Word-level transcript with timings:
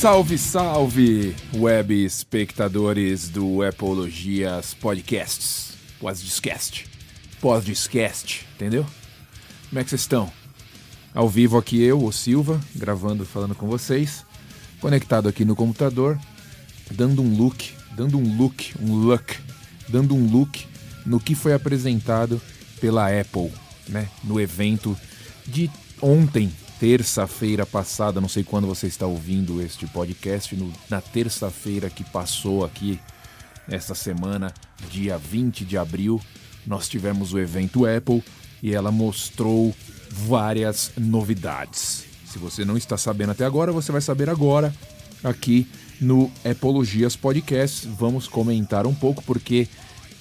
Salve, 0.00 0.38
salve, 0.38 1.36
web 1.54 1.92
espectadores 1.92 3.28
do 3.28 3.62
Apologias 3.62 4.72
Podcasts. 4.72 5.74
Pós-discast. 6.00 6.86
Pós-discast, 7.38 8.46
entendeu? 8.54 8.86
Como 9.68 9.78
é 9.78 9.84
que 9.84 9.90
vocês 9.90 10.00
estão? 10.00 10.32
Ao 11.14 11.28
vivo 11.28 11.58
aqui 11.58 11.82
eu, 11.82 12.02
o 12.02 12.10
Silva, 12.10 12.58
gravando, 12.74 13.26
falando 13.26 13.54
com 13.54 13.66
vocês. 13.66 14.24
Conectado 14.80 15.28
aqui 15.28 15.44
no 15.44 15.54
computador, 15.54 16.18
dando 16.90 17.20
um 17.20 17.36
look, 17.36 17.74
dando 17.94 18.16
um 18.16 18.38
look, 18.38 18.72
um 18.80 18.94
look, 18.94 19.36
dando 19.86 20.14
um 20.14 20.26
look 20.32 20.66
no 21.04 21.20
que 21.20 21.34
foi 21.34 21.52
apresentado 21.52 22.40
pela 22.80 23.08
Apple, 23.08 23.52
né? 23.86 24.08
No 24.24 24.40
evento 24.40 24.96
de 25.46 25.70
ontem, 26.00 26.50
terça-feira 26.80 27.66
passada, 27.66 28.22
não 28.22 28.28
sei 28.28 28.42
quando 28.42 28.66
você 28.66 28.86
está 28.86 29.04
ouvindo 29.06 29.60
este 29.60 29.86
podcast, 29.86 30.56
no, 30.56 30.72
na 30.88 31.02
terça-feira 31.02 31.90
que 31.90 32.02
passou 32.02 32.64
aqui, 32.64 32.98
esta 33.68 33.94
semana, 33.94 34.52
dia 34.90 35.18
20 35.18 35.62
de 35.66 35.76
abril, 35.76 36.18
nós 36.66 36.88
tivemos 36.88 37.34
o 37.34 37.38
evento 37.38 37.84
Apple 37.84 38.24
e 38.62 38.74
ela 38.74 38.90
mostrou 38.90 39.74
várias 40.10 40.92
novidades. 40.96 42.04
Se 42.24 42.38
você 42.38 42.64
não 42.64 42.78
está 42.78 42.96
sabendo 42.96 43.32
até 43.32 43.44
agora, 43.44 43.70
você 43.72 43.92
vai 43.92 44.00
saber 44.00 44.30
agora 44.30 44.74
aqui 45.22 45.68
no 46.00 46.30
Apologias 46.50 47.14
Podcast. 47.14 47.86
Vamos 47.88 48.26
comentar 48.26 48.86
um 48.86 48.94
pouco 48.94 49.22
porque 49.22 49.68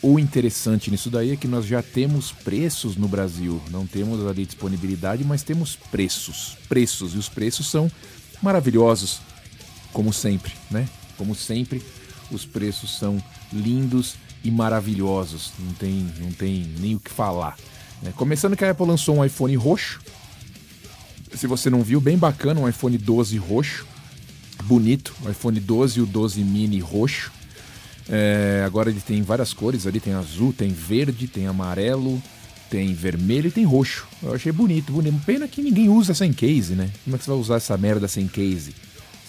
o 0.01 0.17
interessante 0.17 0.89
nisso 0.89 1.09
daí 1.09 1.31
é 1.31 1.35
que 1.35 1.47
nós 1.47 1.65
já 1.65 1.81
temos 1.81 2.31
preços 2.31 2.95
no 2.95 3.07
Brasil. 3.07 3.61
Não 3.69 3.85
temos 3.85 4.25
ali 4.25 4.45
disponibilidade, 4.45 5.23
mas 5.23 5.43
temos 5.43 5.75
preços. 5.75 6.57
Preços. 6.69 7.13
E 7.13 7.17
os 7.17 7.27
preços 7.27 7.69
são 7.69 7.91
maravilhosos, 8.41 9.21
como 9.91 10.13
sempre, 10.13 10.53
né? 10.71 10.87
Como 11.17 11.35
sempre, 11.35 11.83
os 12.31 12.45
preços 12.45 12.97
são 12.97 13.21
lindos 13.51 14.15
e 14.41 14.49
maravilhosos. 14.49 15.51
Não 15.59 15.73
tem, 15.73 16.09
não 16.19 16.31
tem 16.31 16.73
nem 16.79 16.95
o 16.95 16.99
que 16.99 17.11
falar. 17.11 17.57
Né? 18.01 18.13
Começando 18.15 18.55
que 18.55 18.63
a 18.63 18.71
Apple 18.71 18.85
lançou 18.85 19.17
um 19.17 19.25
iPhone 19.25 19.55
roxo. 19.57 19.99
Se 21.35 21.45
você 21.45 21.69
não 21.69 21.83
viu, 21.83 21.99
bem 21.99 22.17
bacana, 22.17 22.61
um 22.61 22.69
iPhone 22.69 22.97
12 22.97 23.37
roxo. 23.37 23.85
Bonito, 24.63 25.13
o 25.23 25.29
iPhone 25.29 25.59
12 25.59 25.99
e 25.99 26.01
o 26.01 26.05
12 26.05 26.41
mini 26.43 26.79
roxo. 26.79 27.31
É, 28.09 28.63
agora 28.65 28.89
ele 28.89 28.99
tem 28.99 29.21
várias 29.21 29.53
cores 29.53 29.85
ali, 29.85 29.99
tem 29.99 30.13
azul, 30.13 30.51
tem 30.51 30.69
verde, 30.69 31.27
tem 31.27 31.45
amarelo, 31.45 32.21
tem 32.69 32.93
vermelho 32.93 33.47
e 33.47 33.51
tem 33.51 33.65
roxo. 33.65 34.07
Eu 34.21 34.33
achei 34.33 34.51
bonito, 34.51 34.91
bonito. 34.91 35.21
Pena 35.25 35.47
que 35.47 35.61
ninguém 35.61 35.89
usa 35.89 36.13
sem 36.13 36.33
case, 36.33 36.73
né? 36.73 36.89
Como 37.03 37.15
é 37.15 37.19
que 37.19 37.25
você 37.25 37.31
vai 37.31 37.39
usar 37.39 37.55
essa 37.55 37.77
merda 37.77 38.07
sem 38.07 38.27
case? 38.27 38.73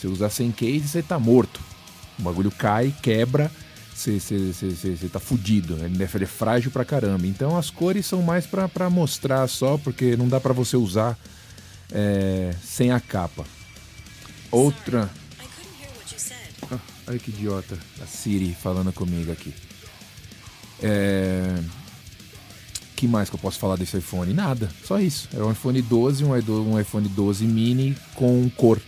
Se 0.00 0.06
usar 0.06 0.30
sem 0.30 0.50
case, 0.50 0.88
você 0.88 1.02
tá 1.02 1.18
morto. 1.18 1.60
O 2.18 2.22
bagulho 2.22 2.50
cai, 2.50 2.94
quebra, 3.02 3.50
você, 3.94 4.18
você, 4.18 4.52
você, 4.52 5.08
tá 5.08 5.20
fudido. 5.20 5.76
Ele 5.84 6.02
é 6.02 6.26
frágil 6.26 6.70
pra 6.70 6.84
caramba. 6.84 7.26
Então 7.26 7.56
as 7.56 7.70
cores 7.70 8.06
são 8.06 8.22
mais 8.22 8.46
pra, 8.46 8.66
pra 8.66 8.88
mostrar 8.88 9.46
só, 9.46 9.76
porque 9.76 10.16
não 10.16 10.28
dá 10.28 10.40
pra 10.40 10.54
você 10.54 10.76
usar 10.76 11.18
é, 11.92 12.54
sem 12.62 12.92
a 12.92 13.00
capa. 13.00 13.44
Outra. 14.50 15.10
Olha 17.10 17.18
que 17.18 17.30
idiota. 17.30 17.76
A 18.00 18.06
Siri 18.06 18.54
falando 18.54 18.92
comigo 18.92 19.32
aqui. 19.32 19.52
É... 20.80 21.58
que 22.94 23.08
mais 23.08 23.28
que 23.28 23.34
eu 23.34 23.40
posso 23.40 23.58
falar 23.58 23.74
desse 23.74 23.98
iPhone? 23.98 24.32
Nada, 24.32 24.70
só 24.84 25.00
isso. 25.00 25.28
É 25.34 25.42
um 25.42 25.50
iPhone 25.50 25.82
12, 25.82 26.24
um 26.24 26.78
iPhone 26.78 27.08
12 27.08 27.44
mini 27.46 27.96
com 28.14 28.48
cor, 28.50 28.80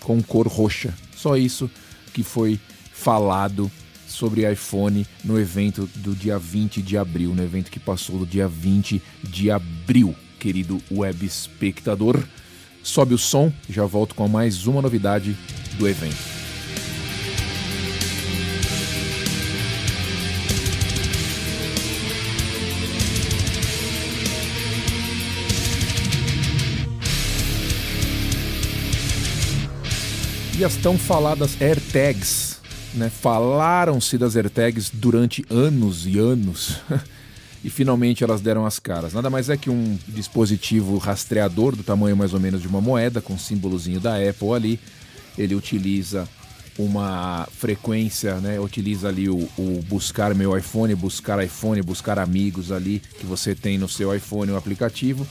com 0.00 0.22
cor 0.22 0.48
roxa. 0.48 0.94
Só 1.14 1.36
isso 1.36 1.70
que 2.14 2.22
foi 2.22 2.58
falado 2.94 3.70
sobre 4.08 4.50
iPhone 4.50 5.06
no 5.22 5.38
evento 5.38 5.86
do 5.96 6.14
dia 6.14 6.38
20 6.38 6.80
de 6.80 6.96
abril, 6.96 7.34
no 7.34 7.42
evento 7.42 7.70
que 7.70 7.78
passou 7.78 8.20
do 8.20 8.26
dia 8.26 8.48
20 8.48 9.02
de 9.22 9.50
abril, 9.50 10.16
querido 10.40 10.80
web 10.90 11.26
espectador. 11.26 12.24
Sobe 12.82 13.12
o 13.12 13.18
som, 13.18 13.52
já 13.68 13.84
volto 13.84 14.14
com 14.14 14.26
mais 14.26 14.66
uma 14.66 14.80
novidade 14.80 15.36
do 15.76 15.86
evento. 15.86 16.35
E 30.58 30.64
as 30.64 30.74
tão 30.76 30.96
faladas 30.96 31.60
AirTags, 31.60 32.60
né? 32.94 33.10
Falaram-se 33.10 34.16
das 34.16 34.36
AirTags 34.36 34.90
durante 34.90 35.44
anos 35.50 36.06
e 36.06 36.18
anos. 36.18 36.80
e 37.62 37.68
finalmente 37.68 38.24
elas 38.24 38.40
deram 38.40 38.64
as 38.64 38.78
caras. 38.78 39.12
Nada 39.12 39.28
mais 39.28 39.50
é 39.50 39.56
que 39.58 39.68
um 39.68 39.98
dispositivo 40.08 40.96
rastreador 40.96 41.76
do 41.76 41.82
tamanho 41.82 42.16
mais 42.16 42.32
ou 42.32 42.40
menos 42.40 42.62
de 42.62 42.68
uma 42.68 42.80
moeda, 42.80 43.20
com 43.20 43.36
símbolozinho 43.36 44.00
da 44.00 44.16
Apple 44.16 44.52
ali. 44.54 44.80
Ele 45.36 45.54
utiliza 45.54 46.26
uma 46.78 47.46
frequência, 47.52 48.36
né? 48.36 48.58
Utiliza 48.58 49.08
ali 49.08 49.28
o, 49.28 49.46
o, 49.58 49.84
buscar 49.86 50.34
meu 50.34 50.56
iPhone, 50.56 50.94
buscar 50.94 51.44
iPhone, 51.44 51.82
buscar 51.82 52.18
amigos 52.18 52.72
ali 52.72 53.02
que 53.20 53.26
você 53.26 53.54
tem 53.54 53.76
no 53.76 53.90
seu 53.90 54.14
iPhone, 54.14 54.52
o 54.52 54.56
aplicativo. 54.56 55.26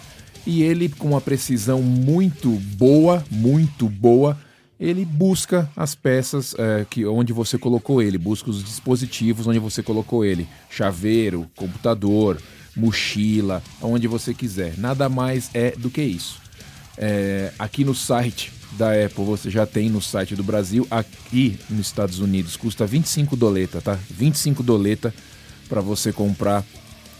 E 0.45 0.61
ele, 0.61 0.87
com 0.87 1.07
uma 1.07 1.21
precisão 1.21 1.81
muito 1.81 2.51
boa, 2.77 3.25
muito 3.31 3.89
boa, 3.89 4.37
ele 4.85 5.03
busca 5.03 5.69
as 5.75 5.95
peças 5.95 6.53
é, 6.57 6.85
que 6.87 7.05
onde 7.05 7.33
você 7.33 7.57
colocou 7.57 8.01
ele, 8.01 8.17
busca 8.17 8.51
os 8.51 8.63
dispositivos 8.63 9.47
onde 9.47 9.57
você 9.57 9.81
colocou 9.81 10.23
ele, 10.23 10.47
chaveiro, 10.69 11.49
computador, 11.55 12.39
mochila, 12.75 13.63
onde 13.81 14.07
você 14.07 14.33
quiser. 14.33 14.77
Nada 14.77 15.09
mais 15.09 15.49
é 15.53 15.71
do 15.71 15.89
que 15.89 16.03
isso. 16.03 16.39
É, 16.97 17.51
aqui 17.57 17.83
no 17.83 17.95
site 17.95 18.53
da 18.73 18.91
Apple 18.91 19.25
você 19.25 19.49
já 19.49 19.65
tem 19.65 19.89
no 19.89 20.01
site 20.01 20.35
do 20.35 20.43
Brasil, 20.43 20.85
aqui 20.91 21.57
nos 21.69 21.87
Estados 21.87 22.19
Unidos 22.19 22.55
custa 22.55 22.85
25 22.85 23.35
doleta, 23.35 23.81
tá? 23.81 23.97
25 24.11 24.61
doleta 24.61 25.13
para 25.67 25.81
você 25.81 26.13
comprar 26.13 26.63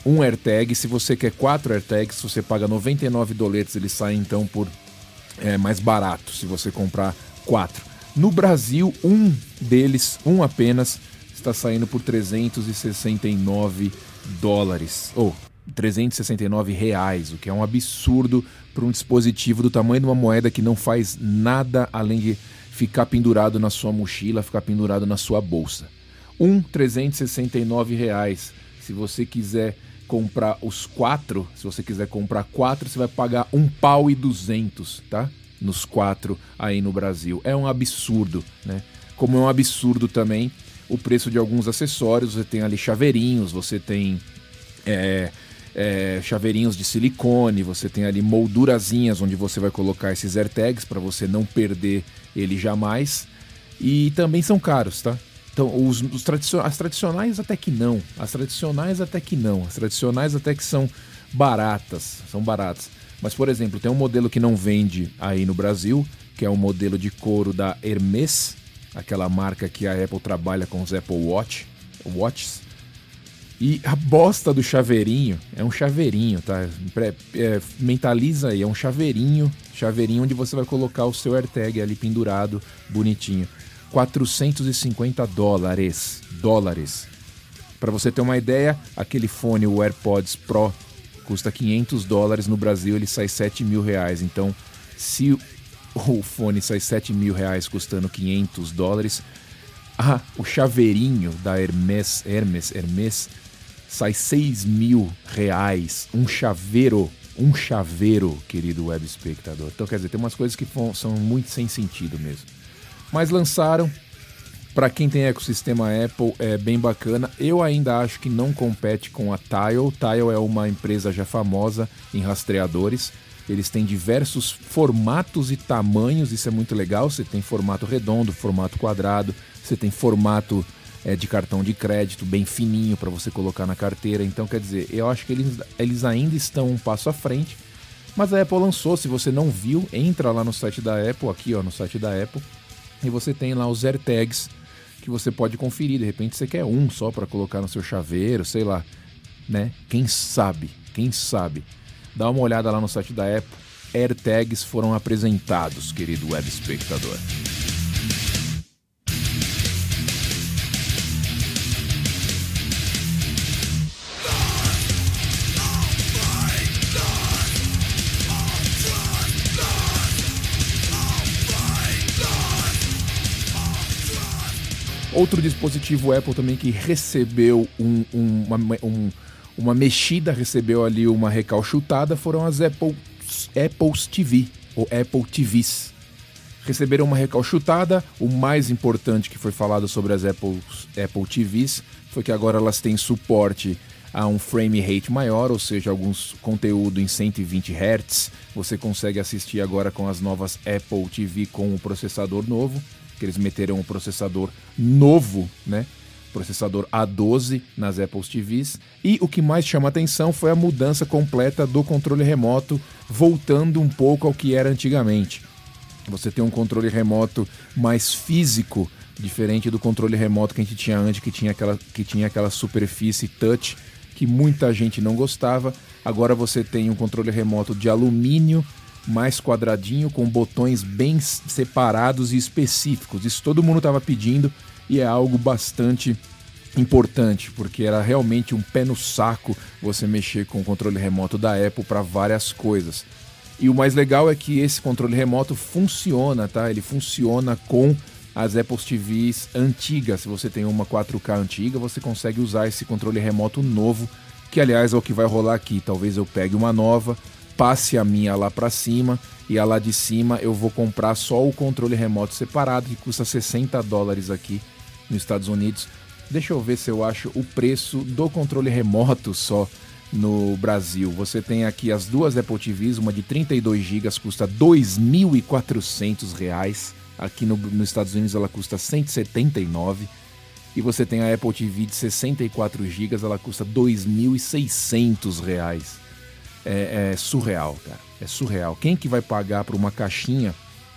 um 0.05 0.21
AirTag. 0.21 0.75
Se 0.75 0.85
você 0.85 1.15
quer 1.15 1.31
quatro 1.31 1.73
AirTags, 1.73 2.21
você 2.21 2.41
paga 2.43 2.67
99 2.67 3.33
doletas, 3.33 3.75
ele 3.75 3.89
sai 3.89 4.13
então 4.13 4.45
por 4.45 4.67
é, 5.39 5.57
mais 5.57 5.79
barato 5.79 6.31
se 6.31 6.45
você 6.45 6.71
comprar 6.71 7.15
quatro. 7.45 7.83
No 8.16 8.31
Brasil, 8.31 8.94
um 9.03 9.33
deles, 9.59 10.19
um 10.25 10.41
apenas, 10.41 11.00
está 11.33 11.53
saindo 11.53 11.85
por 11.85 12.01
369 12.01 13.91
dólares. 14.41 15.11
Ou 15.16 15.29
oh, 15.29 15.72
369 15.73 16.73
reais, 16.73 17.31
o 17.31 17.38
que 17.38 17.50
é 17.50 17.53
um 17.53 17.63
absurdo 17.63 18.44
para 18.73 18.85
um 18.85 18.91
dispositivo 18.91 19.63
do 19.63 19.69
tamanho 19.69 20.01
de 20.01 20.05
uma 20.05 20.16
moeda 20.16 20.51
que 20.51 20.61
não 20.61 20.75
faz 20.75 21.17
nada 21.19 21.89
além 21.91 22.19
de 22.19 22.38
ficar 22.72 23.05
pendurado 23.05 23.59
na 23.59 23.69
sua 23.69 23.91
mochila, 23.91 24.43
ficar 24.43 24.61
pendurado 24.61 25.05
na 25.05 25.17
sua 25.17 25.40
bolsa. 25.40 25.87
Um 26.40 26.61
369 26.61 27.96
reais. 27.96 28.53
Se 28.81 28.91
você 28.91 29.25
quiser 29.25 29.78
comprar 30.08 30.58
os 30.61 30.85
quatro, 30.85 31.47
se 31.55 31.64
você 31.64 31.81
quiser 31.81 32.08
comprar 32.08 32.43
quatro, 32.43 32.87
você 32.87 32.99
vai 32.99 33.08
pagar 33.08 33.47
um 33.52 33.67
pau 33.67 34.09
e 34.09 34.16
duzentos, 34.16 35.02
tá? 35.09 35.29
Nos 35.61 35.85
quatro 35.85 36.37
aí 36.57 36.81
no 36.81 36.91
Brasil. 36.91 37.41
É 37.43 37.55
um 37.55 37.67
absurdo, 37.67 38.43
né? 38.66 38.81
Como 39.16 39.37
é 39.37 39.40
um 39.40 39.47
absurdo 39.47 40.07
também 40.07 40.52
o 40.90 40.97
preço 40.97 41.31
de 41.31 41.37
alguns 41.37 41.67
acessórios. 41.67 42.34
Você 42.34 42.43
tem 42.43 42.61
ali 42.61 42.78
chaveirinhos, 42.78 43.52
você 43.52 43.79
tem 43.79 44.19
é, 44.85 45.31
é, 45.73 46.19
chaveirinhos 46.23 46.75
de 46.75 46.84
silicone, 46.84 47.63
você 47.63 47.90
tem 47.90 48.05
ali 48.05 48.22
moldurazinhas 48.22 49.22
onde 49.22 49.35
você 49.35 49.59
vai 49.59 49.72
colocar 49.72 50.11
esses 50.11 50.37
AirTags 50.37 50.85
para 50.85 50.99
você 50.99 51.28
não 51.28 51.46
perder 51.46 52.03
ele 52.35 52.57
jamais. 52.57 53.28
E 53.79 54.11
também 54.11 54.41
são 54.41 54.59
caros, 54.59 55.02
tá? 55.02 55.17
Então, 55.52 55.73
os, 55.87 56.02
os 56.02 56.23
as 56.63 56.78
tradicionais 56.78 57.40
até 57.40 57.55
que 57.55 57.72
não. 57.72 58.02
As 58.17 58.31
tradicionais 58.31 58.99
até 58.99 59.22
que 59.22 59.35
não. 59.37 59.63
As 59.63 59.75
tradicionais 59.75 60.35
até 60.35 60.53
que 60.53 60.63
são 60.63 60.90
baratas. 61.31 62.19
São 62.29 62.41
baratas. 62.41 62.90
Mas, 63.22 63.34
por 63.34 63.50
exemplo, 63.50 63.79
tem 63.79 63.90
um 63.90 63.96
modelo 63.96 64.29
que 64.29 64.40
não 64.40 64.56
vende 64.56 65.12
aí 65.20 65.46
no 65.46 65.53
Brasil, 65.53 66.06
que 66.38 66.46
é 66.46 66.50
o 66.50 66.58
modelo 66.58 66.97
de 66.97 67.09
couro 67.09 67.53
da 67.53 67.78
Hermes, 67.82 68.56
aquela 68.94 69.28
marca 69.29 69.70
que 69.70 69.88
a 69.88 70.03
Apple 70.03 70.20
trabalha 70.20 70.66
com 70.66 70.82
os 70.82 70.94
Apple 70.94 71.16
Watch, 71.16 71.66
Watches. 72.06 72.62
E 73.59 73.79
a 73.85 73.96
bosta 73.96 74.53
do 74.53 74.62
chaveirinho 74.62 75.40
é 75.56 75.64
um 75.64 75.72
chaveirinho, 75.72 76.41
tá? 76.41 76.67
É, 77.34 77.62
mentaliza 77.79 78.50
aí, 78.50 78.62
é 78.62 78.67
um 78.67 78.76
chaveirinho, 78.76 79.52
chaveirinho 79.73 80.23
onde 80.23 80.34
você 80.34 80.56
vai 80.56 80.66
colocar 80.66 81.06
o 81.06 81.14
seu 81.14 81.35
AirTag 81.35 81.82
ali 81.82 81.96
pendurado, 81.96 82.62
bonitinho. 82.90 83.47
450 83.91 85.26
dólares, 85.28 86.22
dólares. 86.41 87.08
Para 87.79 87.91
você 87.91 88.12
ter 88.12 88.20
uma 88.20 88.38
ideia, 88.38 88.78
aquele 88.96 89.28
fone, 89.28 89.66
o 89.66 89.82
AirPods 89.82 90.35
Pro 90.35 90.73
custa 91.25 91.51
500 91.51 92.05
dólares, 92.05 92.47
no 92.47 92.57
Brasil 92.57 92.95
ele 92.95 93.07
sai 93.07 93.27
7 93.27 93.63
mil 93.63 93.81
reais. 93.81 94.22
Então, 94.22 94.55
se 94.97 95.37
o 95.95 96.22
fone 96.23 96.61
sai 96.61 96.79
7 96.79 97.13
mil 97.13 97.33
reais 97.33 97.67
custando 97.67 98.09
500 98.09 98.72
dólares. 98.72 99.22
Ah, 99.97 100.19
o 100.37 100.43
chaveirinho 100.43 101.31
da 101.41 101.57
Hermes, 101.57 102.23
Hermes, 102.25 102.75
Hermes 102.75 103.29
sai 103.87 104.13
6 104.13 104.66
mil 104.66 105.11
reais. 105.25 106.07
Um 106.13 106.27
chaveiro, 106.27 107.09
um 107.37 107.55
chaveiro, 107.55 108.37
querido 108.47 108.87
web 108.87 109.05
espectador. 109.05 109.69
Então, 109.73 109.87
quer 109.87 109.95
dizer, 109.95 110.09
tem 110.09 110.19
umas 110.19 110.35
coisas 110.35 110.55
que 110.55 110.67
são 110.93 111.11
muito 111.11 111.49
sem 111.49 111.67
sentido 111.67 112.19
mesmo. 112.19 112.45
Mas 113.11 113.29
lançaram. 113.29 113.89
Para 114.75 114.89
quem 114.89 115.07
tem 115.07 115.23
ecossistema 115.23 115.87
Apple, 116.03 116.33
é 116.37 116.57
bem 116.57 116.77
bacana. 116.77 117.31
Eu 117.39 117.63
ainda 117.63 117.97
acho 117.99 118.19
que 118.19 118.27
não 118.27 118.51
compete 118.51 119.09
com 119.09 119.31
a 119.31 119.37
Tile. 119.37 119.89
Tile 119.91 120.33
é 120.33 120.37
uma 120.37 120.67
empresa 120.67 121.13
já 121.13 121.23
famosa 121.23 121.87
em 122.13 122.19
rastreadores. 122.19 123.13
Eles 123.47 123.69
têm 123.69 123.85
diversos 123.85 124.51
formatos 124.51 125.49
e 125.49 125.55
tamanhos, 125.55 126.33
isso 126.33 126.49
é 126.49 126.51
muito 126.51 126.75
legal. 126.75 127.09
Você 127.09 127.23
tem 127.23 127.41
formato 127.41 127.85
redondo, 127.85 128.33
formato 128.33 128.77
quadrado, 128.77 129.33
você 129.63 129.77
tem 129.77 129.89
formato 129.89 130.66
é, 131.05 131.16
de 131.16 131.25
cartão 131.25 131.63
de 131.63 131.73
crédito 131.73 132.25
bem 132.25 132.43
fininho 132.43 132.97
para 132.97 133.09
você 133.09 133.31
colocar 133.31 133.66
na 133.66 133.78
carteira. 133.78 134.25
Então, 134.25 134.45
quer 134.45 134.59
dizer, 134.59 134.89
eu 134.91 135.09
acho 135.09 135.25
que 135.25 135.31
eles, 135.31 135.57
eles 135.79 136.03
ainda 136.03 136.35
estão 136.35 136.67
um 136.67 136.78
passo 136.78 137.07
à 137.07 137.13
frente. 137.13 137.55
Mas 138.13 138.33
a 138.33 138.41
Apple 138.41 138.57
lançou, 138.57 138.97
se 138.97 139.07
você 139.07 139.31
não 139.31 139.49
viu, 139.49 139.87
entra 139.93 140.31
lá 140.31 140.43
no 140.43 140.51
site 140.51 140.81
da 140.81 140.97
Apple, 141.09 141.29
aqui 141.29 141.55
ó, 141.55 141.63
no 141.63 141.71
site 141.71 141.97
da 141.97 142.21
Apple, 142.21 142.41
e 143.01 143.09
você 143.09 143.33
tem 143.33 143.53
lá 143.53 143.67
os 143.67 143.85
AirTags 143.85 144.49
que 145.05 145.11
você 145.11 145.31
pode 145.31 145.55
conferir. 145.55 145.99
De 145.99 146.05
repente 146.05 146.35
você 146.35 146.47
quer 146.47 146.66
um 146.66 146.90
só 146.90 147.11
para 147.11 147.28
colocar 147.28 147.61
no 147.61 147.67
seu 147.67 147.81
chaveiro, 147.81 148.43
sei 148.43 148.63
lá, 148.63 148.84
né? 149.47 149.72
Quem 149.87 150.07
sabe? 150.07 150.69
Quem 150.93 151.11
sabe? 151.11 151.63
Dá 152.16 152.29
uma 152.29 152.41
olhada 152.41 152.72
lá 152.72 152.81
no 152.81 152.87
site 152.87 153.13
da 153.13 153.37
Apple. 153.37 153.66
AirTags 153.93 154.63
foram 154.63 154.93
apresentados, 154.93 155.91
querido 155.91 156.31
web 156.31 156.47
espectador. 156.47 157.17
Outro 175.16 175.41
dispositivo 175.41 176.12
Apple 176.12 176.34
também 176.34 176.58
que 176.58 176.70
recebeu 176.70 177.66
um, 177.79 178.03
um, 178.14 178.44
uma, 178.44 178.78
um, 178.84 179.09
uma 179.58 179.73
mexida, 179.73 180.34
recebeu 180.34 180.84
ali 180.84 181.08
uma 181.08 181.29
recalchutada, 181.29 182.17
foram 182.17 182.46
as 182.46 182.59
Apple, 182.59 182.94
Apple's 183.56 184.08
TV, 184.08 184.47
ou 184.76 184.84
Apple 184.91 185.23
TVs. 185.23 185.94
Receberam 186.66 187.06
uma 187.06 187.16
recalchutada, 187.16 188.03
o 188.20 188.28
mais 188.28 188.70
importante 188.70 189.29
que 189.29 189.38
foi 189.38 189.53
falado 189.53 189.88
sobre 189.88 190.12
as 190.12 190.26
Apple, 190.26 190.59
Apple 191.02 191.26
TVs 191.26 191.82
foi 192.12 192.22
que 192.22 192.32
agora 192.32 192.58
elas 192.58 192.82
têm 192.82 192.97
suporte 192.97 193.78
a 194.14 194.28
um 194.28 194.38
frame 194.38 194.82
rate 194.82 195.09
maior, 195.14 195.50
ou 195.50 195.59
seja, 195.59 195.91
alguns 195.91 196.35
conteúdo 196.41 197.00
em 197.00 197.08
120 197.08 197.72
Hz. 197.72 198.32
Você 198.53 198.78
consegue 198.78 199.20
assistir 199.20 199.62
agora 199.62 199.91
com 199.91 200.09
as 200.09 200.20
novas 200.20 200.59
Apple 200.66 201.08
TV 201.08 201.46
com 201.46 201.73
o 201.73 201.79
processador 201.79 202.44
novo 202.46 202.84
que 203.17 203.26
eles 203.26 203.38
meteram 203.38 203.79
um 203.79 203.84
processador 203.84 204.50
novo, 204.78 205.50
né? 205.66 205.85
Processador 206.34 206.85
A12 206.91 207.62
nas 207.78 207.97
Apple 207.97 208.22
TVs. 208.22 208.79
E 209.03 209.17
o 209.22 209.28
que 209.28 209.41
mais 209.41 209.66
chama 209.66 209.88
atenção 209.88 210.34
foi 210.34 210.52
a 210.52 210.56
mudança 210.56 211.06
completa 211.06 211.66
do 211.66 211.84
controle 211.84 212.23
remoto, 212.23 212.79
voltando 213.09 213.82
um 213.82 213.88
pouco 213.88 214.28
ao 214.28 214.34
que 214.34 214.53
era 214.53 214.70
antigamente. 214.70 215.41
Você 216.09 216.29
tem 216.29 216.44
um 216.44 216.50
controle 216.50 216.90
remoto 216.90 217.47
mais 217.76 218.14
físico, 218.14 218.90
diferente 219.17 219.72
do 219.72 219.79
controle 219.79 220.17
remoto 220.17 220.53
que 220.53 220.62
a 220.62 220.64
gente 220.64 220.76
tinha 220.76 221.00
antes, 221.00 221.22
que 221.22 221.32
tinha 221.32 221.52
aquela, 221.52 221.79
que 221.94 222.03
tinha 222.03 222.28
aquela 222.28 222.50
superfície 222.50 223.28
touch 223.28 223.78
que 224.16 224.26
muita 224.26 224.73
gente 224.73 225.02
não 225.02 225.14
gostava. 225.14 225.73
Agora 226.03 226.34
você 226.34 226.64
tem 226.64 226.90
um 226.90 226.96
controle 226.96 227.29
remoto 227.29 227.76
de 227.76 227.90
alumínio 227.90 228.66
mais 229.07 229.40
quadradinho, 229.40 230.09
com 230.09 230.28
botões 230.28 230.84
bem 230.84 231.19
separados 231.19 232.34
e 232.34 232.37
específicos. 232.37 233.25
Isso 233.25 233.41
todo 233.43 233.63
mundo 233.63 233.78
estava 233.78 234.02
pedindo 234.02 234.52
e 234.90 234.99
é 234.99 235.05
algo 235.05 235.37
bastante 235.37 236.17
importante, 236.78 237.52
porque 237.52 237.84
era 237.84 238.02
realmente 238.02 238.53
um 238.53 238.61
pé 238.61 238.84
no 238.84 238.96
saco 238.96 239.55
você 239.81 240.05
mexer 240.05 240.46
com 240.46 240.61
o 240.61 240.63
controle 240.63 240.99
remoto 240.99 241.37
da 241.37 241.55
Apple 241.55 241.84
para 241.84 242.02
várias 242.02 242.52
coisas. 242.52 243.05
E 243.59 243.69
o 243.69 243.73
mais 243.73 243.96
legal 243.96 244.29
é 244.29 244.35
que 244.35 244.59
esse 244.59 244.81
controle 244.81 245.16
remoto 245.16 245.55
funciona, 245.55 246.47
tá? 246.47 246.69
Ele 246.69 246.81
funciona 246.81 247.55
com 247.67 247.96
as 248.35 248.57
Apple 248.57 248.78
TVs 248.78 249.47
antigas. 249.55 250.22
Se 250.22 250.28
você 250.28 250.49
tem 250.49 250.66
uma 250.66 250.85
4K 250.85 251.37
antiga, 251.37 251.79
você 251.79 252.02
consegue 252.02 252.41
usar 252.41 252.67
esse 252.67 252.84
controle 252.84 253.19
remoto 253.19 253.63
novo, 253.63 254.09
que 254.52 254.59
aliás 254.59 254.91
é 254.93 254.97
o 254.97 255.02
que 255.02 255.13
vai 255.13 255.25
rolar 255.25 255.55
aqui. 255.55 255.81
Talvez 255.84 256.17
eu 256.17 256.25
pegue 256.25 256.53
uma 256.53 256.74
nova, 256.74 257.17
passe 257.57 257.98
a 257.98 258.03
minha 258.03 258.36
lá 258.36 258.51
para 258.51 258.69
cima 258.69 259.19
e 259.50 259.57
a 259.57 259.65
lá 259.65 259.79
de 259.79 259.93
cima 259.93 260.38
eu 260.41 260.53
vou 260.53 260.69
comprar 260.69 261.15
só 261.15 261.48
o 261.48 261.53
controle 261.53 261.96
remoto 261.96 262.34
separado 262.34 262.88
que 262.88 262.96
custa 262.96 263.24
60 263.24 263.81
dólares 263.84 264.29
aqui 264.29 264.62
nos 265.10 265.22
Estados 265.22 265.48
Unidos. 265.48 265.88
Deixa 266.29 266.53
eu 266.53 266.62
ver 266.62 266.77
se 266.77 266.89
eu 266.89 267.03
acho 267.03 267.31
o 267.36 267.43
preço 267.43 268.00
do 268.00 268.27
controle 268.29 268.69
remoto 268.69 269.34
só 269.34 269.67
no 270.12 270.57
Brasil. 270.57 271.12
Você 271.12 271.41
tem 271.41 271.65
aqui 271.65 271.91
as 271.91 272.05
duas 272.05 272.38
Apple 272.38 272.57
TVs, 272.57 272.98
uma 272.98 273.13
de 273.13 273.22
32 273.22 273.84
GB 273.84 274.10
custa 274.22 274.46
R$ 274.46 274.53
2.400. 274.53 276.93
Aqui 277.17 277.46
no, 277.46 277.55
nos 277.55 277.89
Estados 277.89 278.13
Unidos 278.13 278.36
ela 278.36 278.50
custa 278.50 278.77
179 278.77 280.05
e 280.75 280.81
você 280.81 281.05
tem 281.05 281.21
a 281.21 281.33
Apple 281.33 281.53
TV 281.53 281.85
de 281.85 281.95
64 281.95 282.85
GB, 282.85 283.15
ela 283.24 283.39
custa 283.39 283.63
R$ 283.63 283.69
2.600 283.74 286.04
é, 286.65 287.12
é 287.13 287.17
surreal, 287.17 287.77
cara. 287.86 288.00
É 288.19 288.27
surreal. 288.27 288.75
Quem 288.75 288.95
que 288.95 289.07
vai 289.07 289.22
pagar 289.22 289.63
por 289.63 289.75
uma 289.75 289.91
caixinha 289.91 290.55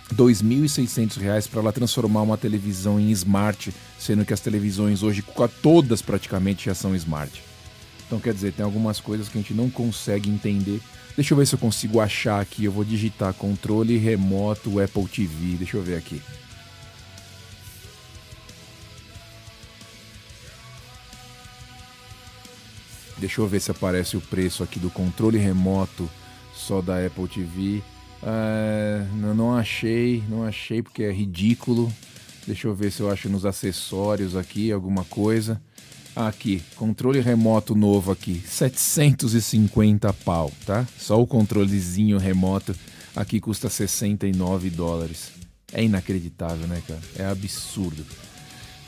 R$ 0.09 0.15
2.600 0.15 1.47
para 1.49 1.59
ela 1.59 1.71
transformar 1.71 2.21
uma 2.21 2.37
televisão 2.37 2.99
em 2.99 3.11
smart, 3.11 3.73
sendo 3.99 4.25
que 4.25 4.33
as 4.33 4.39
televisões 4.39 5.03
hoje 5.03 5.23
todas 5.61 6.01
praticamente 6.01 6.65
já 6.65 6.73
são 6.73 6.95
smart. 6.95 7.43
Então 8.07 8.19
quer 8.19 8.33
dizer, 8.33 8.53
tem 8.53 8.65
algumas 8.65 8.99
coisas 8.99 9.29
que 9.29 9.37
a 9.37 9.41
gente 9.41 9.53
não 9.53 9.69
consegue 9.69 10.29
entender. 10.29 10.81
Deixa 11.15 11.33
eu 11.33 11.37
ver 11.37 11.45
se 11.45 11.53
eu 11.53 11.59
consigo 11.59 11.99
achar 11.99 12.41
aqui. 12.41 12.65
Eu 12.65 12.71
vou 12.71 12.83
digitar 12.83 13.33
controle 13.33 13.97
remoto 13.97 14.79
Apple 14.79 15.05
TV. 15.05 15.57
Deixa 15.57 15.77
eu 15.77 15.83
ver 15.83 15.97
aqui. 15.97 16.21
Deixa 23.19 23.41
eu 23.41 23.47
ver 23.47 23.59
se 23.59 23.69
aparece 23.69 24.15
o 24.15 24.21
preço 24.21 24.63
aqui 24.63 24.79
do 24.79 24.89
controle 24.89 25.37
remoto 25.37 26.09
só 26.53 26.81
da 26.81 27.05
Apple 27.05 27.27
TV. 27.27 27.81
É, 28.23 29.05
não, 29.35 29.55
achei, 29.55 30.23
não 30.29 30.43
achei 30.43 30.81
porque 30.81 31.03
é 31.03 31.11
ridículo. 31.11 31.91
Deixa 32.47 32.67
eu 32.67 32.73
ver 32.73 32.91
se 32.91 33.01
eu 33.01 33.11
acho 33.11 33.29
nos 33.29 33.45
acessórios 33.45 34.35
aqui 34.35 34.71
alguma 34.71 35.03
coisa. 35.03 35.61
aqui, 36.15 36.61
controle 36.75 37.19
remoto 37.21 37.75
novo 37.75 38.11
aqui, 38.11 38.41
750 38.45 40.11
pau, 40.13 40.51
tá? 40.65 40.85
Só 40.97 41.21
o 41.21 41.27
controlezinho 41.27 42.17
remoto 42.17 42.75
aqui 43.15 43.39
custa 43.39 43.69
69 43.69 44.69
dólares. 44.69 45.31
É 45.71 45.83
inacreditável, 45.83 46.67
né, 46.67 46.81
cara? 46.87 46.99
É 47.15 47.25
absurdo. 47.25 48.03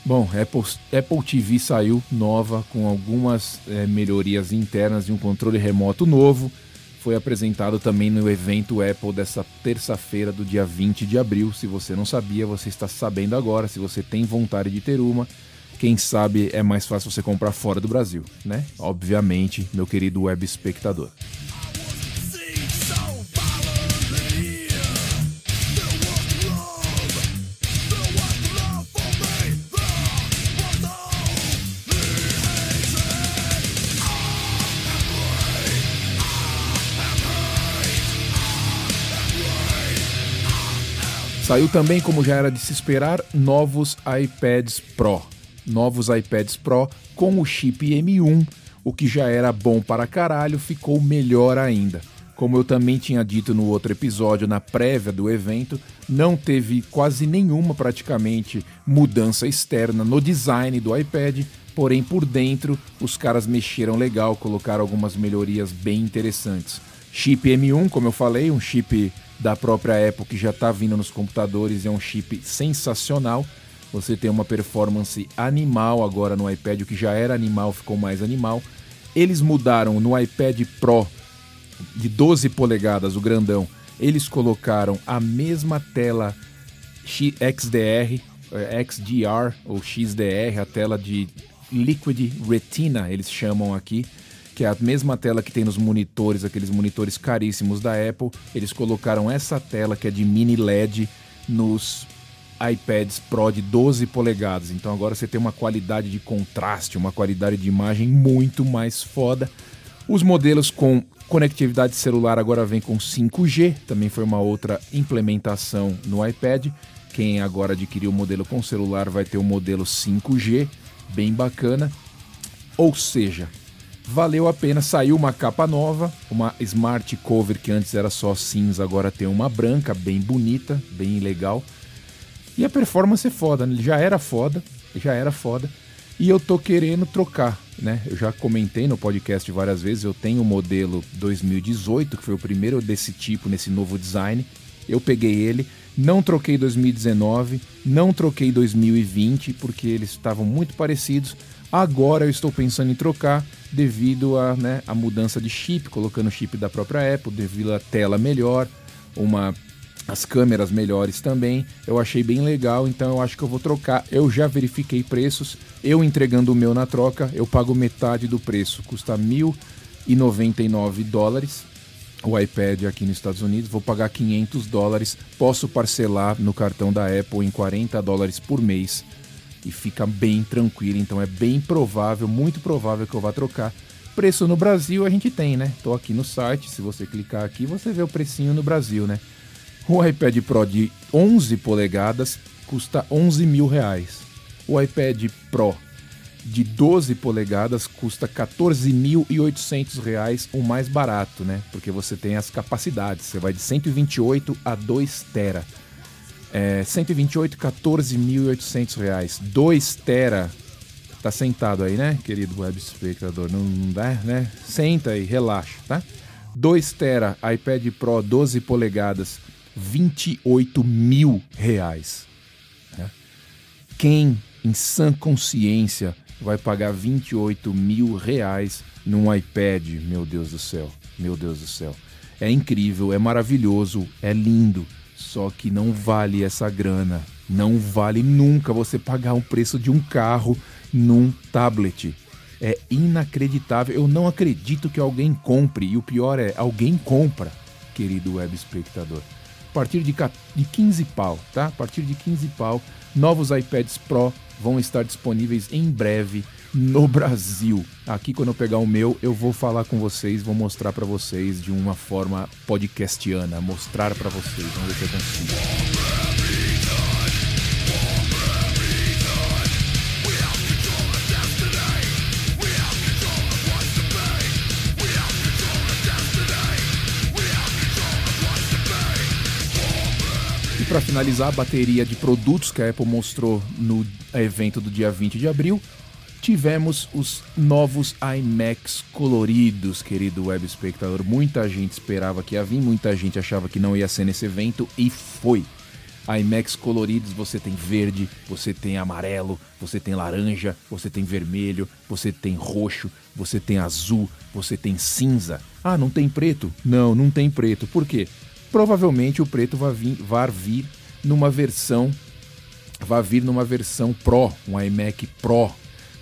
Bom, 0.04 0.28
Apple, 0.40 0.64
Apple 0.92 1.22
TV 1.22 1.58
saiu 1.60 2.02
nova 2.10 2.64
com 2.70 2.88
algumas 2.88 3.60
é, 3.68 3.86
melhorias 3.86 4.52
internas 4.52 5.08
e 5.08 5.12
um 5.12 5.18
controle 5.18 5.58
remoto 5.58 6.04
novo. 6.04 6.50
Foi 7.00 7.14
apresentado 7.14 7.78
também 7.78 8.10
no 8.10 8.28
evento 8.28 8.82
Apple 8.82 9.12
dessa 9.12 9.44
terça-feira, 9.62 10.32
do 10.32 10.44
dia 10.44 10.64
20 10.64 11.06
de 11.06 11.18
abril. 11.18 11.52
Se 11.52 11.66
você 11.66 11.94
não 11.94 12.04
sabia, 12.04 12.46
você 12.46 12.68
está 12.68 12.88
sabendo 12.88 13.36
agora. 13.36 13.68
Se 13.68 13.78
você 13.78 14.02
tem 14.02 14.24
vontade 14.24 14.70
de 14.70 14.80
ter 14.80 15.00
uma, 15.00 15.26
quem 15.78 15.96
sabe 15.96 16.50
é 16.52 16.62
mais 16.62 16.86
fácil 16.86 17.10
você 17.10 17.22
comprar 17.22 17.52
fora 17.52 17.80
do 17.80 17.88
Brasil, 17.88 18.24
né? 18.44 18.64
Obviamente, 18.78 19.68
meu 19.72 19.86
querido 19.86 20.22
web 20.22 20.44
espectador. 20.44 21.10
Saiu 41.52 41.68
também, 41.68 42.00
como 42.00 42.24
já 42.24 42.36
era 42.36 42.50
de 42.50 42.58
se 42.58 42.72
esperar, 42.72 43.20
novos 43.34 43.98
iPads 44.22 44.80
Pro. 44.80 45.20
Novos 45.66 46.08
iPads 46.08 46.56
Pro 46.56 46.88
com 47.14 47.38
o 47.38 47.44
chip 47.44 47.90
M1, 47.90 48.48
o 48.82 48.90
que 48.90 49.06
já 49.06 49.28
era 49.28 49.52
bom 49.52 49.78
para 49.82 50.06
caralho, 50.06 50.58
ficou 50.58 50.98
melhor 50.98 51.58
ainda. 51.58 52.00
Como 52.34 52.56
eu 52.56 52.64
também 52.64 52.96
tinha 52.96 53.22
dito 53.22 53.52
no 53.52 53.66
outro 53.66 53.92
episódio, 53.92 54.48
na 54.48 54.60
prévia 54.60 55.12
do 55.12 55.28
evento, 55.28 55.78
não 56.08 56.38
teve 56.38 56.80
quase 56.90 57.26
nenhuma 57.26 57.74
praticamente 57.74 58.64
mudança 58.86 59.46
externa 59.46 60.02
no 60.02 60.22
design 60.22 60.80
do 60.80 60.96
iPad, 60.96 61.44
porém 61.74 62.02
por 62.02 62.24
dentro 62.24 62.78
os 62.98 63.18
caras 63.18 63.46
mexeram 63.46 63.96
legal, 63.96 64.36
colocaram 64.36 64.80
algumas 64.80 65.14
melhorias 65.14 65.70
bem 65.70 66.00
interessantes. 66.00 66.80
Chip 67.12 67.46
M1, 67.46 67.90
como 67.90 68.08
eu 68.08 68.12
falei, 68.12 68.50
um 68.50 68.58
chip 68.58 69.12
da 69.42 69.56
própria 69.56 70.08
Apple 70.08 70.24
que 70.24 70.36
já 70.36 70.50
está 70.50 70.70
vindo 70.70 70.96
nos 70.96 71.10
computadores, 71.10 71.84
é 71.84 71.90
um 71.90 72.00
chip 72.00 72.40
sensacional. 72.44 73.44
Você 73.92 74.16
tem 74.16 74.30
uma 74.30 74.44
performance 74.44 75.28
animal 75.36 76.02
agora 76.04 76.36
no 76.36 76.50
iPad, 76.50 76.80
o 76.80 76.86
que 76.86 76.96
já 76.96 77.12
era 77.12 77.34
animal 77.34 77.72
ficou 77.72 77.96
mais 77.96 78.22
animal. 78.22 78.62
Eles 79.14 79.40
mudaram 79.40 80.00
no 80.00 80.18
iPad 80.18 80.62
Pro 80.80 81.06
de 81.96 82.08
12 82.08 82.48
polegadas, 82.50 83.16
o 83.16 83.20
grandão, 83.20 83.68
eles 83.98 84.28
colocaram 84.28 84.98
a 85.06 85.18
mesma 85.20 85.80
tela 85.92 86.34
XDR, 87.04 88.20
eh, 88.52 88.86
XDR 88.88 89.54
ou 89.64 89.82
XDR, 89.82 90.60
a 90.60 90.64
tela 90.64 90.96
de 90.96 91.28
Liquid 91.70 92.32
Retina, 92.48 93.10
eles 93.10 93.30
chamam 93.30 93.74
aqui, 93.74 94.06
que 94.62 94.66
é 94.66 94.68
a 94.68 94.76
mesma 94.78 95.16
tela 95.16 95.42
que 95.42 95.50
tem 95.50 95.64
nos 95.64 95.76
monitores, 95.76 96.44
aqueles 96.44 96.70
monitores 96.70 97.18
caríssimos 97.18 97.80
da 97.80 97.94
Apple. 97.94 98.30
Eles 98.54 98.72
colocaram 98.72 99.28
essa 99.28 99.58
tela 99.58 99.96
que 99.96 100.06
é 100.06 100.10
de 100.10 100.24
mini 100.24 100.54
LED 100.54 101.08
nos 101.48 102.06
iPads 102.70 103.18
Pro 103.18 103.50
de 103.50 103.60
12 103.60 104.06
polegadas. 104.06 104.70
Então 104.70 104.94
agora 104.94 105.16
você 105.16 105.26
tem 105.26 105.40
uma 105.40 105.50
qualidade 105.50 106.08
de 106.08 106.20
contraste, 106.20 106.96
uma 106.96 107.10
qualidade 107.10 107.56
de 107.56 107.66
imagem 107.66 108.06
muito 108.06 108.64
mais 108.64 109.02
foda. 109.02 109.50
Os 110.06 110.22
modelos 110.22 110.70
com 110.70 111.02
conectividade 111.26 111.96
celular 111.96 112.38
agora 112.38 112.64
vem 112.64 112.80
com 112.80 112.96
5G, 112.96 113.74
também 113.84 114.08
foi 114.08 114.22
uma 114.22 114.38
outra 114.38 114.80
implementação 114.92 115.98
no 116.06 116.24
iPad. 116.24 116.68
Quem 117.12 117.40
agora 117.40 117.72
adquiriu 117.72 118.10
o 118.10 118.12
modelo 118.12 118.44
com 118.44 118.62
celular 118.62 119.10
vai 119.10 119.24
ter 119.24 119.38
o 119.38 119.42
modelo 119.42 119.82
5G, 119.82 120.68
bem 121.12 121.32
bacana. 121.32 121.90
Ou 122.76 122.94
seja, 122.94 123.48
valeu 124.04 124.48
a 124.48 124.54
pena. 124.54 124.80
Saiu 124.80 125.16
uma 125.16 125.32
capa 125.32 125.66
nova, 125.66 126.12
uma 126.30 126.54
Smart 126.60 127.16
Cover 127.18 127.58
que 127.58 127.70
antes 127.70 127.94
era 127.94 128.10
só 128.10 128.34
cinza, 128.34 128.82
agora 128.82 129.10
tem 129.10 129.26
uma 129.26 129.48
branca, 129.48 129.94
bem 129.94 130.20
bonita, 130.20 130.80
bem 130.92 131.20
legal. 131.20 131.62
E 132.56 132.64
a 132.64 132.70
performance 132.70 133.26
é 133.26 133.30
foda, 133.30 133.66
né? 133.66 133.76
já 133.80 133.98
era 133.98 134.18
foda, 134.18 134.62
já 134.94 135.14
era 135.14 135.30
foda. 135.30 135.68
E 136.18 136.28
eu 136.28 136.38
tô 136.38 136.58
querendo 136.58 137.06
trocar, 137.06 137.58
né? 137.78 138.02
Eu 138.06 138.16
já 138.16 138.30
comentei 138.30 138.86
no 138.86 138.98
podcast 138.98 139.50
várias 139.50 139.80
vezes, 139.82 140.04
eu 140.04 140.14
tenho 140.14 140.42
o 140.42 140.44
modelo 140.44 141.02
2018, 141.14 142.16
que 142.16 142.22
foi 142.22 142.34
o 142.34 142.38
primeiro 142.38 142.80
desse 142.80 143.12
tipo, 143.12 143.48
nesse 143.48 143.70
novo 143.70 143.98
design. 143.98 144.44
Eu 144.88 145.00
peguei 145.00 145.34
ele, 145.34 145.66
não 145.96 146.22
troquei 146.22 146.58
2019, 146.58 147.60
não 147.84 148.12
troquei 148.12 148.52
2020, 148.52 149.54
porque 149.54 149.88
eles 149.88 150.10
estavam 150.10 150.44
muito 150.44 150.74
parecidos. 150.74 151.34
Agora 151.72 152.26
eu 152.26 152.30
estou 152.30 152.52
pensando 152.52 152.90
em 152.90 152.94
trocar 152.94 153.42
devido 153.72 154.38
a, 154.38 154.54
né, 154.54 154.82
a 154.86 154.94
mudança 154.94 155.40
de 155.40 155.48
chip, 155.48 155.88
colocando 155.88 156.26
o 156.26 156.30
chip 156.30 156.58
da 156.58 156.68
própria 156.68 157.14
Apple, 157.14 157.32
devido 157.32 157.72
a 157.72 157.80
tela 157.80 158.18
melhor, 158.18 158.68
uma 159.16 159.54
as 160.06 160.24
câmeras 160.26 160.70
melhores 160.70 161.20
também. 161.20 161.64
Eu 161.86 161.98
achei 161.98 162.22
bem 162.22 162.42
legal, 162.42 162.86
então 162.86 163.12
eu 163.12 163.22
acho 163.22 163.36
que 163.36 163.42
eu 163.42 163.48
vou 163.48 163.60
trocar. 163.60 164.04
Eu 164.10 164.30
já 164.30 164.46
verifiquei 164.46 165.02
preços. 165.02 165.56
Eu 165.82 166.04
entregando 166.04 166.52
o 166.52 166.54
meu 166.54 166.74
na 166.74 166.84
troca, 166.84 167.30
eu 167.32 167.46
pago 167.46 167.74
metade 167.74 168.26
do 168.26 168.38
preço. 168.38 168.82
Custa 168.82 169.16
1.099 169.16 171.04
dólares 171.04 171.64
o 172.24 172.38
iPad 172.38 172.84
aqui 172.84 173.04
nos 173.04 173.16
Estados 173.16 173.42
Unidos. 173.42 173.70
Vou 173.70 173.80
pagar 173.80 174.08
500 174.08 174.66
dólares. 174.66 175.16
Posso 175.38 175.68
parcelar 175.68 176.36
no 176.40 176.52
cartão 176.52 176.92
da 176.92 177.06
Apple 177.06 177.44
em 177.44 177.50
40 177.50 178.00
dólares 178.02 178.38
por 178.38 178.60
mês. 178.60 179.04
E 179.64 179.70
fica 179.70 180.06
bem 180.06 180.42
tranquilo. 180.42 180.98
Então 180.98 181.20
é 181.20 181.26
bem 181.26 181.60
provável, 181.60 182.26
muito 182.26 182.60
provável 182.60 183.06
que 183.06 183.14
eu 183.14 183.20
vá 183.20 183.32
trocar. 183.32 183.72
Preço 184.14 184.46
no 184.46 184.56
Brasil 184.56 185.06
a 185.06 185.10
gente 185.10 185.30
tem, 185.30 185.56
né? 185.56 185.72
Tô 185.82 185.94
aqui 185.94 186.12
no 186.12 186.24
site. 186.24 186.68
Se 186.68 186.82
você 186.82 187.06
clicar 187.06 187.44
aqui, 187.44 187.64
você 187.64 187.92
vê 187.92 188.02
o 188.02 188.08
precinho 188.08 188.52
no 188.52 188.62
Brasil, 188.62 189.06
né? 189.06 189.18
O 189.88 190.04
iPad 190.04 190.36
Pro 190.42 190.64
de 190.64 190.92
11 191.12 191.56
polegadas 191.58 192.38
custa 192.66 193.06
11 193.10 193.46
mil 193.46 193.66
reais. 193.66 194.20
O 194.66 194.80
iPad 194.80 195.30
Pro 195.50 195.74
de 196.44 196.64
12 196.64 197.14
polegadas 197.14 197.86
custa 197.86 198.26
14.800 198.26 200.02
reais, 200.02 200.48
o 200.52 200.62
mais 200.62 200.88
barato, 200.88 201.44
né? 201.44 201.62
Porque 201.70 201.90
você 201.90 202.16
tem 202.16 202.36
as 202.36 202.50
capacidades. 202.50 203.26
Você 203.26 203.38
vai 203.38 203.52
de 203.52 203.60
128 203.60 204.56
a 204.64 204.74
2 204.74 205.26
tera. 205.32 205.64
É, 206.52 206.84
128, 206.84 207.56
14.800 207.56 208.96
reais. 208.96 209.38
2 209.40 209.94
tera. 209.96 210.50
Tá 211.22 211.30
sentado 211.30 211.84
aí, 211.84 211.96
né, 211.96 212.18
querido 212.24 212.60
web 212.60 212.76
espectador? 212.76 213.50
Não, 213.50 213.60
não 213.60 213.92
dá, 213.92 214.10
né? 214.24 214.50
Senta 214.66 215.10
aí, 215.10 215.24
relaxa, 215.24 215.78
tá? 215.86 216.02
2 216.54 216.92
tera, 216.92 217.38
iPad 217.54 217.86
Pro 217.96 218.20
12 218.20 218.60
polegadas 218.60 219.38
28 219.74 220.84
mil 220.84 221.42
reais. 221.56 222.26
Né? 222.98 223.10
Quem, 223.96 224.42
em 224.64 224.74
sã 224.74 225.12
consciência, 225.12 226.14
vai 226.40 226.58
pagar 226.58 226.92
28 226.92 227.72
mil 227.72 228.16
reais 228.16 228.82
num 229.06 229.32
iPad? 229.32 229.86
Meu 230.02 230.26
Deus 230.26 230.50
do 230.50 230.58
céu, 230.58 230.90
meu 231.18 231.36
Deus 231.36 231.60
do 231.60 231.66
céu. 231.66 231.94
É 232.40 232.50
incrível, 232.50 233.12
é 233.12 233.18
maravilhoso, 233.18 234.06
é 234.20 234.32
lindo, 234.32 234.84
só 235.22 235.50
que 235.50 235.70
não 235.70 235.92
vale 235.92 236.42
essa 236.42 236.68
grana. 236.68 237.22
Não 237.48 237.78
vale 237.78 238.22
nunca 238.22 238.72
você 238.72 238.98
pagar 238.98 239.34
um 239.34 239.40
preço 239.40 239.78
de 239.78 239.90
um 239.90 240.00
carro 240.00 240.56
num 240.92 241.32
tablet. 241.50 242.14
É 242.60 242.78
inacreditável. 242.90 243.94
Eu 243.94 244.08
não 244.08 244.26
acredito 244.26 244.88
que 244.88 245.00
alguém 245.00 245.34
compre. 245.34 245.86
E 245.86 245.96
o 245.96 246.02
pior 246.02 246.38
é, 246.38 246.54
alguém 246.56 246.96
compra, 246.96 247.52
querido 247.94 248.34
web 248.34 248.54
espectador 248.54 249.22
a 249.72 249.72
partir 249.72 250.02
de, 250.02 250.14
de 250.54 250.64
15 250.66 251.04
pau, 251.16 251.38
tá? 251.54 251.68
A 251.68 251.70
partir 251.70 252.02
de 252.02 252.14
15 252.14 252.46
pau, 252.58 252.80
novos 253.16 253.50
iPads 253.50 253.96
Pro 253.96 254.32
vão 254.60 254.78
estar 254.78 255.02
disponíveis 255.02 255.68
em 255.72 255.90
breve 255.90 256.44
no 256.74 257.06
Brasil. 257.06 257.84
Aqui 258.06 258.32
quando 258.32 258.48
eu 258.48 258.54
pegar 258.54 258.78
o 258.78 258.86
meu, 258.86 259.16
eu 259.22 259.32
vou 259.32 259.52
falar 259.52 259.84
com 259.84 259.98
vocês, 259.98 260.42
vou 260.42 260.54
mostrar 260.54 260.92
para 260.92 261.04
vocês 261.04 261.62
de 261.62 261.70
uma 261.70 261.94
forma 261.94 262.48
podcastiana, 262.66 263.60
mostrar 263.60 264.14
para 264.14 264.30
vocês, 264.30 264.66
vamos 264.74 264.94
ver 264.94 264.94
se 264.94 265.02
eu 265.02 265.20
consigo. 265.20 266.02
para 280.92 281.00
finalizar 281.00 281.48
a 281.48 281.52
bateria 281.52 282.04
de 282.04 282.14
produtos 282.14 282.70
que 282.70 282.82
a 282.82 282.90
Apple 282.90 283.06
mostrou 283.06 283.62
no 283.78 284.06
evento 284.34 284.78
do 284.78 284.90
dia 284.90 285.10
20 285.10 285.38
de 285.38 285.48
abril, 285.48 285.80
tivemos 286.42 287.08
os 287.14 287.42
novos 287.56 288.14
iMacs 288.36 289.02
coloridos, 289.12 290.02
querido 290.02 290.46
web 290.46 290.66
espectador. 290.66 291.24
Muita 291.24 291.66
gente 291.66 291.92
esperava 291.92 292.42
que 292.42 292.56
ia 292.56 292.64
vir, 292.64 292.82
muita 292.82 293.16
gente 293.16 293.38
achava 293.38 293.68
que 293.68 293.78
não 293.78 293.96
ia 293.96 294.08
ser 294.08 294.26
nesse 294.26 294.44
evento 294.44 294.86
e 294.98 295.08
foi. 295.08 295.64
iMacs 296.28 296.76
coloridos, 296.76 297.32
você 297.32 297.58
tem 297.58 297.74
verde, 297.74 298.28
você 298.46 298.74
tem 298.74 298.98
amarelo, 298.98 299.58
você 299.80 299.98
tem 299.98 300.14
laranja, 300.14 300.76
você 300.90 301.08
tem 301.08 301.24
vermelho, 301.24 301.88
você 302.06 302.30
tem 302.30 302.54
roxo, 302.56 303.10
você 303.34 303.58
tem 303.58 303.78
azul, 303.78 304.28
você 304.52 304.76
tem 304.76 304.98
cinza. 304.98 305.62
Ah, 305.82 305.96
não 305.96 306.10
tem 306.10 306.28
preto? 306.28 306.70
Não, 306.84 307.14
não 307.14 307.30
tem 307.30 307.48
preto. 307.48 307.86
Por 307.86 308.04
quê? 308.04 308.28
provavelmente 308.72 309.42
o 309.42 309.46
preto 309.46 309.76
vai 309.76 309.92
vir, 309.92 310.14
vai 310.14 310.50
vir 310.50 310.86
numa 311.22 311.50
versão 311.50 312.10
vai 313.06 313.22
vir 313.22 313.44
numa 313.44 313.64
versão 313.64 314.12
Pro, 314.12 314.50
um 314.66 314.80
iMac 314.80 315.26
Pro 315.40 315.70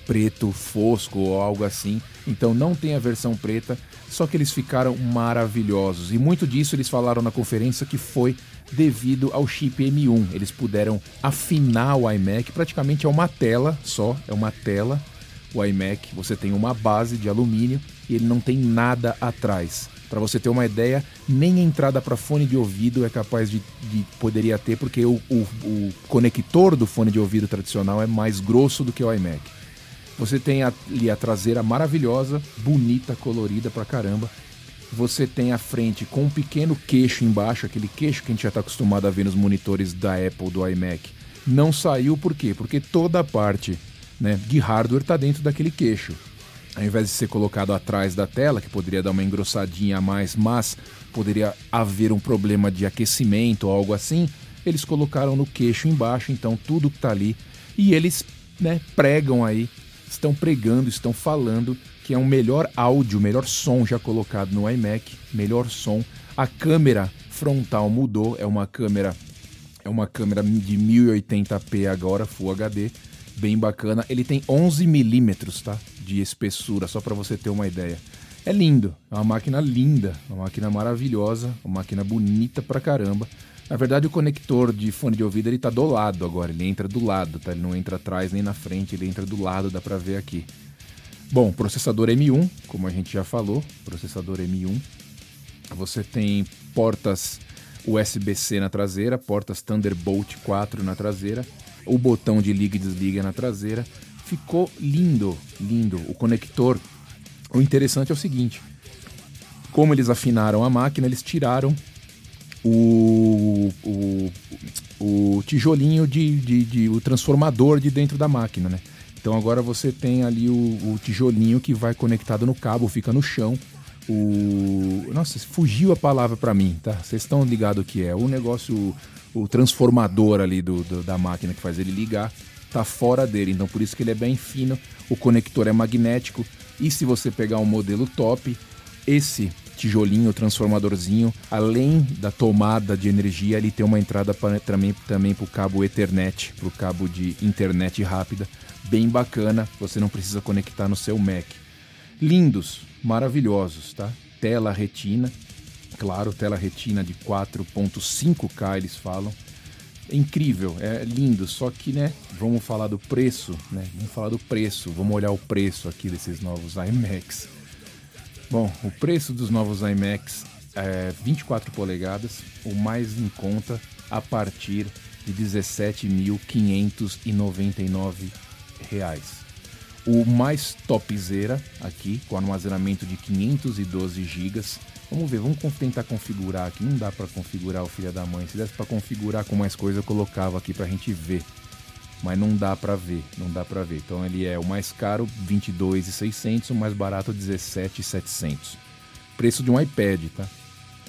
preto 0.06 0.52
fosco 0.52 1.18
ou 1.18 1.40
algo 1.40 1.64
assim. 1.64 2.00
Então 2.26 2.54
não 2.54 2.74
tem 2.74 2.94
a 2.94 2.98
versão 2.98 3.36
preta, 3.36 3.78
só 4.08 4.26
que 4.26 4.36
eles 4.36 4.52
ficaram 4.52 4.96
maravilhosos. 4.96 6.12
E 6.12 6.18
muito 6.18 6.46
disso 6.46 6.74
eles 6.74 6.88
falaram 6.88 7.22
na 7.22 7.30
conferência 7.30 7.86
que 7.86 7.98
foi 7.98 8.36
devido 8.72 9.30
ao 9.32 9.46
chip 9.46 9.82
M1. 9.82 10.28
Eles 10.32 10.50
puderam 10.50 11.00
afinar 11.22 11.96
o 11.96 12.10
iMac, 12.10 12.52
praticamente 12.52 13.06
é 13.06 13.08
uma 13.08 13.28
tela 13.28 13.78
só, 13.84 14.16
é 14.28 14.32
uma 14.32 14.50
tela. 14.50 15.00
O 15.52 15.64
iMac, 15.64 16.14
você 16.14 16.36
tem 16.36 16.52
uma 16.52 16.72
base 16.72 17.16
de 17.16 17.28
alumínio 17.28 17.80
e 18.08 18.14
ele 18.14 18.24
não 18.24 18.40
tem 18.40 18.56
nada 18.56 19.16
atrás. 19.20 19.88
Para 20.08 20.18
você 20.18 20.40
ter 20.40 20.48
uma 20.48 20.66
ideia, 20.66 21.04
nem 21.28 21.60
entrada 21.60 22.00
para 22.00 22.16
fone 22.16 22.44
de 22.44 22.56
ouvido 22.56 23.04
é 23.04 23.08
capaz 23.08 23.48
de, 23.48 23.62
de 23.90 24.04
poderia 24.18 24.58
ter, 24.58 24.76
porque 24.76 25.04
o, 25.06 25.20
o, 25.30 25.46
o, 25.64 25.92
conector 26.08 26.74
do 26.74 26.84
fone 26.84 27.12
de 27.12 27.18
ouvido 27.20 27.46
tradicional 27.46 28.02
é 28.02 28.06
mais 28.06 28.40
grosso 28.40 28.82
do 28.82 28.92
que 28.92 29.04
o 29.04 29.14
iMac. 29.14 29.40
Você 30.20 30.38
tem 30.38 30.62
ali 30.62 31.10
a 31.10 31.16
traseira 31.16 31.62
maravilhosa, 31.62 32.42
bonita, 32.58 33.16
colorida 33.16 33.70
pra 33.70 33.86
caramba. 33.86 34.30
você 34.92 35.26
tem 35.26 35.52
a 35.52 35.56
frente 35.56 36.04
com 36.04 36.24
um 36.24 36.28
pequeno 36.28 36.76
queixo 36.76 37.24
embaixo, 37.24 37.64
aquele 37.64 37.88
queixo 37.88 38.22
que 38.22 38.30
a 38.30 38.34
gente 38.34 38.42
já 38.42 38.48
está 38.48 38.60
acostumado 38.60 39.06
a 39.06 39.10
ver 39.10 39.24
nos 39.24 39.34
monitores 39.34 39.94
da 39.94 40.14
Apple, 40.14 40.50
do 40.50 40.68
iMac. 40.68 41.00
Não 41.46 41.72
saiu 41.72 42.18
por 42.18 42.34
quê? 42.34 42.52
Porque 42.52 42.80
toda 42.80 43.20
a 43.20 43.24
parte 43.24 43.78
né, 44.20 44.38
de 44.46 44.58
hardware 44.58 45.00
está 45.00 45.16
dentro 45.16 45.42
daquele 45.42 45.70
queixo. 45.70 46.12
Ao 46.76 46.84
invés 46.84 47.06
de 47.06 47.12
ser 47.12 47.28
colocado 47.28 47.72
atrás 47.72 48.14
da 48.14 48.26
tela, 48.26 48.60
que 48.60 48.68
poderia 48.68 49.02
dar 49.02 49.12
uma 49.12 49.22
engrossadinha 49.22 49.98
a 49.98 50.00
mais, 50.02 50.36
mas 50.36 50.76
poderia 51.14 51.54
haver 51.72 52.12
um 52.12 52.20
problema 52.20 52.70
de 52.70 52.84
aquecimento 52.84 53.68
ou 53.68 53.72
algo 53.74 53.94
assim, 53.94 54.28
eles 54.66 54.84
colocaram 54.84 55.34
no 55.34 55.46
queixo 55.46 55.88
embaixo, 55.88 56.30
então 56.30 56.58
tudo 56.66 56.90
que 56.90 56.96
está 56.96 57.10
ali. 57.10 57.34
E 57.78 57.94
eles 57.94 58.22
né, 58.60 58.80
pregam 58.94 59.44
aí, 59.44 59.68
estão 60.10 60.34
pregando, 60.34 60.88
estão 60.88 61.12
falando 61.12 61.76
que 62.04 62.12
é 62.12 62.18
um 62.18 62.24
melhor 62.24 62.68
áudio, 62.76 63.20
melhor 63.20 63.46
som 63.46 63.86
já 63.86 63.98
colocado 63.98 64.50
no 64.50 64.68
iMac, 64.68 65.16
melhor 65.32 65.70
som. 65.70 66.04
A 66.36 66.46
câmera 66.46 67.10
frontal 67.30 67.88
mudou, 67.88 68.36
é 68.38 68.44
uma 68.44 68.66
câmera 68.66 69.14
é 69.82 69.88
uma 69.88 70.06
câmera 70.06 70.42
de 70.42 70.76
1080p 70.76 71.90
agora, 71.90 72.26
Full 72.26 72.50
HD, 72.50 72.90
bem 73.36 73.56
bacana. 73.56 74.04
Ele 74.10 74.24
tem 74.24 74.42
11 74.46 74.86
milímetros, 74.86 75.62
tá, 75.62 75.78
de 76.04 76.20
espessura, 76.20 76.86
só 76.86 77.00
para 77.00 77.14
você 77.14 77.36
ter 77.36 77.48
uma 77.48 77.66
ideia. 77.66 77.96
É 78.44 78.52
lindo, 78.52 78.94
é 79.10 79.14
uma 79.14 79.24
máquina 79.24 79.60
linda, 79.60 80.12
uma 80.28 80.44
máquina 80.44 80.70
maravilhosa, 80.70 81.54
uma 81.64 81.76
máquina 81.76 82.04
bonita 82.04 82.60
pra 82.60 82.80
caramba. 82.80 83.26
Na 83.70 83.76
verdade, 83.76 84.08
o 84.08 84.10
conector 84.10 84.72
de 84.72 84.90
fone 84.90 85.16
de 85.16 85.22
ouvido 85.22 85.46
ele 85.46 85.56
tá 85.56 85.70
do 85.70 85.86
lado 85.86 86.24
agora, 86.24 86.50
ele 86.50 86.64
entra 86.64 86.88
do 86.88 87.04
lado, 87.04 87.38
tá? 87.38 87.52
Ele 87.52 87.60
não 87.60 87.76
entra 87.76 87.94
atrás 87.94 88.32
nem 88.32 88.42
na 88.42 88.52
frente, 88.52 88.96
ele 88.96 89.06
entra 89.06 89.24
do 89.24 89.40
lado, 89.40 89.70
dá 89.70 89.80
pra 89.80 89.96
ver 89.96 90.16
aqui. 90.16 90.44
Bom, 91.30 91.52
processador 91.52 92.08
M1, 92.08 92.50
como 92.66 92.88
a 92.88 92.90
gente 92.90 93.12
já 93.12 93.22
falou, 93.22 93.62
processador 93.84 94.38
M1. 94.38 94.76
Você 95.76 96.02
tem 96.02 96.44
portas 96.74 97.38
USB-C 97.86 98.58
na 98.58 98.68
traseira, 98.68 99.16
portas 99.16 99.62
Thunderbolt 99.62 100.34
4 100.42 100.82
na 100.82 100.96
traseira, 100.96 101.46
o 101.86 101.96
botão 101.96 102.42
de 102.42 102.52
liga 102.52 102.74
e 102.74 102.80
desliga 102.80 103.22
na 103.22 103.32
traseira. 103.32 103.86
Ficou 104.24 104.68
lindo, 104.80 105.38
lindo. 105.60 106.00
O 106.08 106.14
conector. 106.14 106.76
O 107.54 107.60
interessante 107.60 108.10
é 108.10 108.14
o 108.14 108.18
seguinte: 108.18 108.60
como 109.70 109.94
eles 109.94 110.10
afinaram 110.10 110.64
a 110.64 110.70
máquina, 110.70 111.06
eles 111.06 111.22
tiraram 111.22 111.72
o, 112.64 113.70
o, 113.84 114.32
o 115.00 115.42
tijolinho 115.46 116.06
de, 116.06 116.36
de, 116.36 116.64
de, 116.64 116.88
o 116.88 117.00
transformador 117.00 117.80
de 117.80 117.90
dentro 117.90 118.18
da 118.18 118.28
máquina, 118.28 118.68
né? 118.68 118.80
Então 119.20 119.36
agora 119.36 119.60
você 119.60 119.92
tem 119.92 120.24
ali 120.24 120.48
o, 120.48 120.54
o 120.54 120.98
tijolinho 121.02 121.60
que 121.60 121.74
vai 121.74 121.94
conectado 121.94 122.46
no 122.46 122.54
cabo, 122.54 122.88
fica 122.88 123.12
no 123.12 123.22
chão. 123.22 123.58
O 124.08 125.10
nossa, 125.12 125.38
fugiu 125.38 125.92
a 125.92 125.96
palavra 125.96 126.36
para 126.36 126.54
mim, 126.54 126.78
tá? 126.82 126.92
Vocês 126.92 127.22
estão 127.22 127.44
ligados 127.44 127.82
o 127.82 127.86
que 127.86 128.02
é? 128.02 128.14
O 128.14 128.28
negócio, 128.28 128.94
o 129.34 129.46
transformador 129.46 130.40
ali 130.40 130.62
do, 130.62 130.82
do, 130.82 131.02
da 131.02 131.18
máquina 131.18 131.52
que 131.52 131.60
faz 131.60 131.78
ele 131.78 131.90
ligar, 131.90 132.32
tá 132.72 132.82
fora 132.82 133.26
dele. 133.26 133.52
Então 133.52 133.68
por 133.68 133.82
isso 133.82 133.94
que 133.94 134.02
ele 134.02 134.10
é 134.10 134.14
bem 134.14 134.36
fino. 134.36 134.78
O 135.08 135.16
conector 135.16 135.66
é 135.66 135.72
magnético. 135.72 136.44
E 136.78 136.90
se 136.90 137.04
você 137.04 137.30
pegar 137.30 137.58
um 137.58 137.66
modelo 137.66 138.06
top, 138.06 138.56
esse 139.06 139.52
tijolinho, 139.80 140.30
transformadorzinho, 140.34 141.32
além 141.50 142.06
da 142.18 142.30
tomada 142.30 142.94
de 142.94 143.08
energia, 143.08 143.56
ele 143.56 143.70
tem 143.70 143.84
uma 143.84 143.98
entrada 143.98 144.34
pra, 144.34 144.60
também, 144.60 144.94
também 145.08 145.32
para 145.32 145.44
o 145.44 145.46
cabo 145.46 145.82
Ethernet, 145.82 146.52
para 146.52 146.68
o 146.68 146.70
cabo 146.70 147.08
de 147.08 147.34
internet 147.40 148.02
rápida, 148.02 148.46
bem 148.90 149.08
bacana, 149.08 149.66
você 149.80 149.98
não 149.98 150.10
precisa 150.10 150.42
conectar 150.42 150.86
no 150.86 150.94
seu 150.94 151.16
Mac. 151.16 151.46
Lindos, 152.20 152.82
maravilhosos, 153.02 153.94
tá? 153.94 154.12
Tela 154.38 154.70
retina, 154.70 155.32
claro, 155.98 156.34
tela 156.34 156.56
retina 156.56 157.02
de 157.02 157.14
4.5K 157.14 158.76
eles 158.76 158.96
falam. 158.96 159.32
É 160.10 160.14
incrível, 160.14 160.76
é 160.78 161.04
lindo, 161.04 161.46
só 161.46 161.70
que, 161.70 161.90
né, 161.90 162.12
vamos 162.38 162.62
falar 162.62 162.88
do 162.88 162.98
preço, 162.98 163.56
né? 163.72 163.86
Vamos 163.94 164.12
falar 164.12 164.28
do 164.28 164.38
preço, 164.38 164.90
vamos 164.90 165.16
olhar 165.16 165.30
o 165.30 165.38
preço 165.38 165.88
aqui 165.88 166.10
desses 166.10 166.42
novos 166.42 166.74
iMacs. 166.74 167.59
Bom, 168.50 168.70
o 168.82 168.90
preço 168.90 169.32
dos 169.32 169.48
novos 169.48 169.80
iMacs 169.80 170.44
é 170.74 171.12
24 171.22 171.70
polegadas, 171.70 172.40
o 172.64 172.74
mais 172.74 173.16
em 173.16 173.28
conta 173.28 173.80
a 174.10 174.20
partir 174.20 174.88
de 175.24 175.32
R$ 175.32 175.44
17.599. 175.44 178.32
O 180.04 180.24
mais 180.24 180.76
topzera 180.88 181.62
aqui, 181.80 182.20
com 182.28 182.36
armazenamento 182.36 183.06
de 183.06 183.16
512 183.16 184.24
GB. 184.24 184.60
Vamos 185.12 185.30
ver, 185.30 185.38
vamos 185.38 185.58
tentar 185.78 186.02
configurar 186.02 186.66
aqui. 186.66 186.82
Não 186.82 186.96
dá 186.96 187.12
para 187.12 187.28
configurar 187.28 187.84
o 187.84 187.88
filho 187.88 188.10
da 188.10 188.26
mãe. 188.26 188.48
Se 188.48 188.56
desse 188.56 188.72
para 188.72 188.86
configurar 188.86 189.44
com 189.44 189.54
mais 189.54 189.76
coisa, 189.76 190.00
eu 190.00 190.02
colocava 190.02 190.58
aqui 190.58 190.74
para 190.74 190.86
a 190.86 190.88
gente 190.88 191.12
ver 191.12 191.44
mas 192.22 192.38
não 192.38 192.56
dá 192.56 192.76
para 192.76 192.96
ver, 192.96 193.22
não 193.38 193.50
dá 193.50 193.64
para 193.64 193.82
ver. 193.82 193.96
Então 193.98 194.24
ele 194.24 194.46
é 194.46 194.58
o 194.58 194.64
mais 194.64 194.92
caro 194.92 195.28
22.600, 195.48 196.70
o 196.70 196.74
mais 196.74 196.92
barato 196.92 197.32
17.700. 197.32 198.76
Preço 199.36 199.62
de 199.62 199.70
um 199.70 199.80
iPad, 199.80 200.20
tá? 200.36 200.46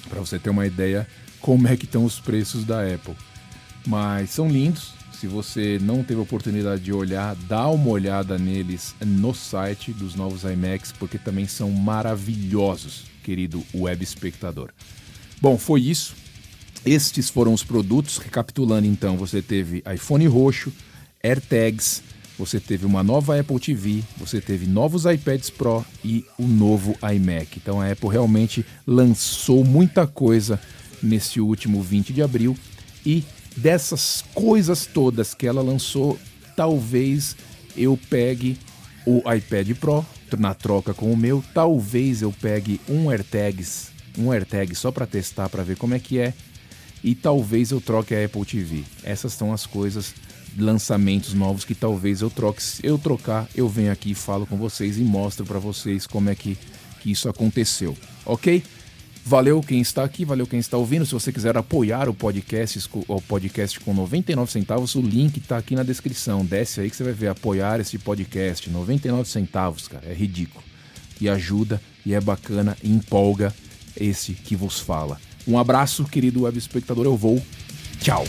Para 0.08 0.20
você 0.20 0.38
ter 0.38 0.50
uma 0.50 0.66
ideia 0.66 1.06
como 1.40 1.68
é 1.68 1.76
que 1.76 1.84
estão 1.84 2.04
os 2.04 2.18
preços 2.20 2.64
da 2.64 2.82
Apple. 2.82 3.14
Mas 3.86 4.30
são 4.30 4.48
lindos. 4.48 4.94
Se 5.12 5.26
você 5.26 5.78
não 5.80 6.02
teve 6.02 6.20
oportunidade 6.20 6.82
de 6.82 6.92
olhar, 6.92 7.36
dá 7.48 7.68
uma 7.68 7.90
olhada 7.90 8.38
neles 8.38 8.94
no 9.00 9.32
site 9.32 9.92
dos 9.92 10.16
novos 10.16 10.42
iMacs, 10.42 10.90
porque 10.90 11.16
também 11.16 11.46
são 11.46 11.70
maravilhosos, 11.70 13.04
querido 13.22 13.62
web 13.72 14.02
espectador. 14.02 14.70
Bom, 15.40 15.56
foi 15.56 15.82
isso. 15.82 16.14
Estes 16.84 17.28
foram 17.28 17.52
os 17.52 17.62
produtos. 17.62 18.18
Recapitulando 18.18 18.86
então, 18.86 19.16
você 19.16 19.40
teve 19.40 19.82
iPhone 19.94 20.26
roxo, 20.26 20.72
AirTags, 21.22 22.02
você 22.38 22.58
teve 22.58 22.84
uma 22.84 23.02
nova 23.02 23.38
Apple 23.38 23.60
TV, 23.60 24.02
você 24.16 24.40
teve 24.40 24.66
novos 24.66 25.04
iPads 25.04 25.50
Pro 25.50 25.84
e 26.04 26.24
o 26.38 26.46
novo 26.46 26.96
iMac. 27.14 27.58
Então 27.58 27.80
a 27.80 27.90
Apple 27.90 28.08
realmente 28.08 28.66
lançou 28.86 29.64
muita 29.64 30.06
coisa 30.06 30.60
nesse 31.02 31.40
último 31.40 31.82
20 31.82 32.12
de 32.12 32.22
abril 32.22 32.56
e 33.04 33.24
dessas 33.56 34.24
coisas 34.34 34.86
todas 34.86 35.34
que 35.34 35.46
ela 35.46 35.62
lançou, 35.62 36.18
talvez 36.56 37.36
eu 37.76 37.98
pegue 38.08 38.58
o 39.06 39.22
iPad 39.32 39.76
Pro 39.76 40.04
na 40.38 40.54
troca 40.54 40.94
com 40.94 41.12
o 41.12 41.16
meu, 41.16 41.44
talvez 41.52 42.22
eu 42.22 42.32
pegue 42.32 42.80
um 42.88 43.10
AirTags, 43.10 43.90
um 44.16 44.32
AirTag 44.32 44.74
só 44.74 44.90
para 44.90 45.06
testar 45.06 45.48
para 45.48 45.62
ver 45.62 45.76
como 45.76 45.94
é 45.94 45.98
que 45.98 46.18
é 46.18 46.32
e 47.04 47.14
talvez 47.14 47.70
eu 47.70 47.80
troque 47.80 48.14
a 48.14 48.24
Apple 48.24 48.44
TV. 48.44 48.84
Essas 49.02 49.32
são 49.32 49.52
as 49.52 49.66
coisas 49.66 50.14
lançamentos 50.58 51.34
novos 51.34 51.64
que 51.64 51.74
talvez 51.74 52.20
eu 52.20 52.30
troque. 52.30 52.62
Se 52.62 52.86
eu 52.86 52.98
trocar, 52.98 53.48
eu 53.54 53.68
venho 53.68 53.92
aqui, 53.92 54.14
falo 54.14 54.46
com 54.46 54.56
vocês 54.56 54.98
e 54.98 55.02
mostro 55.02 55.44
para 55.44 55.58
vocês 55.58 56.06
como 56.06 56.30
é 56.30 56.34
que, 56.34 56.58
que 57.00 57.10
isso 57.10 57.28
aconteceu, 57.28 57.96
ok? 58.24 58.62
Valeu 59.24 59.60
quem 59.60 59.80
está 59.80 60.02
aqui, 60.02 60.24
valeu 60.24 60.46
quem 60.46 60.58
está 60.58 60.76
ouvindo. 60.76 61.06
Se 61.06 61.12
você 61.12 61.32
quiser 61.32 61.56
apoiar 61.56 62.08
o 62.08 62.14
podcast, 62.14 62.88
o 63.06 63.20
podcast 63.20 63.78
com 63.78 63.94
99 63.94 64.50
centavos, 64.50 64.96
o 64.96 65.00
link 65.00 65.36
está 65.36 65.58
aqui 65.58 65.76
na 65.76 65.84
descrição. 65.84 66.44
Desce 66.44 66.80
aí 66.80 66.90
que 66.90 66.96
você 66.96 67.04
vai 67.04 67.12
ver 67.12 67.28
apoiar 67.28 67.78
esse 67.78 67.98
podcast. 67.98 68.68
99 68.68 69.28
centavos, 69.28 69.86
cara, 69.86 70.04
é 70.06 70.12
ridículo. 70.12 70.64
E 71.20 71.28
ajuda, 71.28 71.80
e 72.04 72.14
é 72.14 72.20
bacana, 72.20 72.76
e 72.82 72.90
empolga 72.90 73.54
esse 73.96 74.32
que 74.32 74.56
vos 74.56 74.80
fala. 74.80 75.20
Um 75.46 75.56
abraço, 75.56 76.04
querido 76.04 76.42
web 76.42 76.58
espectador. 76.58 77.04
Eu 77.04 77.16
vou. 77.16 77.40
Tchau. 78.00 78.26